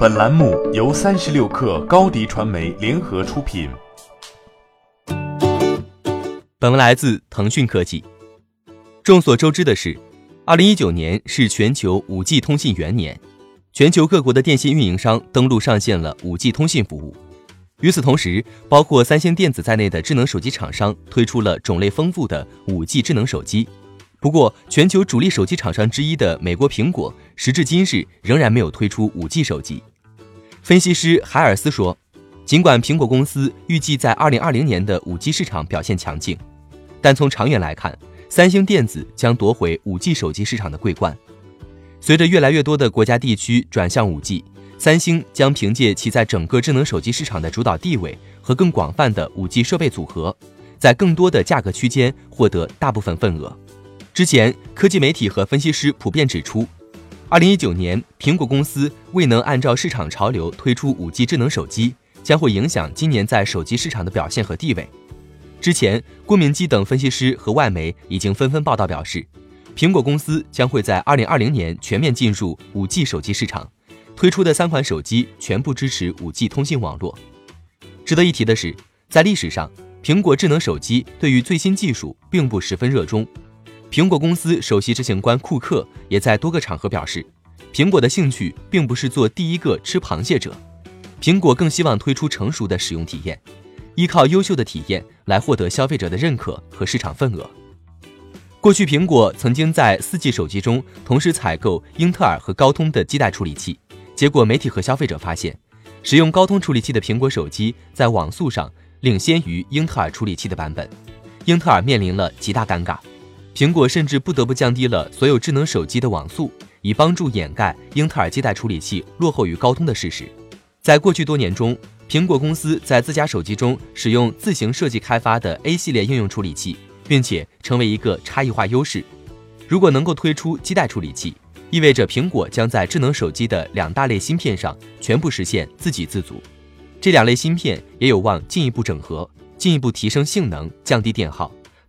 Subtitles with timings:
[0.00, 3.68] 本栏目由三十六氪高低传媒联合出品。
[6.58, 8.02] 本文来自腾讯科技。
[9.02, 9.94] 众所周知的是，
[10.46, 13.20] 二零一九年是全球五 G 通信元年，
[13.74, 17.14] 全球各国的电信运营商登陆上线了五 G 通信服务。
[17.82, 23.68] 与此同时，包括三星电子在内的智能手机厂商推出了种类丰富的五 G 智能手机。
[24.18, 29.82] 不过，全球主力手机厂商之一的美国苹果，时至今日仍然没有推出五 G 手机。
[30.62, 31.96] 分析师海尔斯说，
[32.44, 36.36] 尽管苹果公司预计在二零二零年的五 G 市场表现强劲，
[37.00, 37.96] 但从长远来看，
[38.28, 41.16] 三星电子将夺回五 G 手机市场的桂冠。
[42.00, 44.44] 随着越来越多的国家地区转向五 G，
[44.78, 50.36] 三星将凭借其在整个智能手机市场的主导地位和更广泛的五 G 设备组合，
[50.78, 53.56] 在更多的价格区间获得大部分份额。
[54.12, 56.66] 之前，科技媒体和分析师普遍指出，
[57.32, 61.94] 二零一九年苹果公司未能按照市场潮流推出五 G 智能手机，
[62.24, 64.90] 将会影响今年在手机市场的表现和地位。
[65.60, 69.24] 之前，郭明基等分析师和外媒已经纷纷报道表示，
[69.76, 73.70] 苹果公司将会在二零二零年全面进入五 G 手机市场，
[74.16, 77.16] 推出的三款手机全部支持五 G 通信网络。
[78.04, 78.74] 值得一提的是，
[79.08, 79.70] 在历史上，
[80.02, 83.24] 苹果智能手机对于最新技术并不十分热衷。
[83.90, 87.26] 苹果公司首席执行官库克也在多个场合表示，
[87.72, 90.54] 苹果的兴趣并不是做第一个吃螃蟹者，
[91.20, 93.40] 苹果更希望推出成熟的使用体验，
[93.96, 97.50] 依靠优秀的体验来获得消费者的认可和市场份额。
[98.60, 103.76] 过去，苹果曾经在四 G 手机中同时采购英特尔和高通的基带处理器，
[104.14, 105.58] 结果媒体和消费者发现，
[106.04, 110.88] 使用高通处理器的苹果手机在网速上领先于英特尔处理器的版本，
[111.46, 112.96] 英特尔面临了极大尴尬。
[113.60, 120.26] 苹果甚至不得不降低了所有智能手机的网速，以帮助掩盖英特尔基带处理器落后于高通的事实。
[120.80, 121.76] 在过去多年中，
[122.08, 126.74] 苹果公司在自家手机中使用自行设计开发的 A 系列应用处理器，
[127.06, 129.04] 并且成为一个差异化优势。
[129.68, 131.36] 如果能够推出基带处理器，
[131.68, 136.42] 意味着苹果将在智能手机的两大类芯片上全部实现自给自足。
[136.98, 139.28] 这两类芯片也有望进一步整合，
[139.58, 141.52] 进一步提升性能，降低电耗。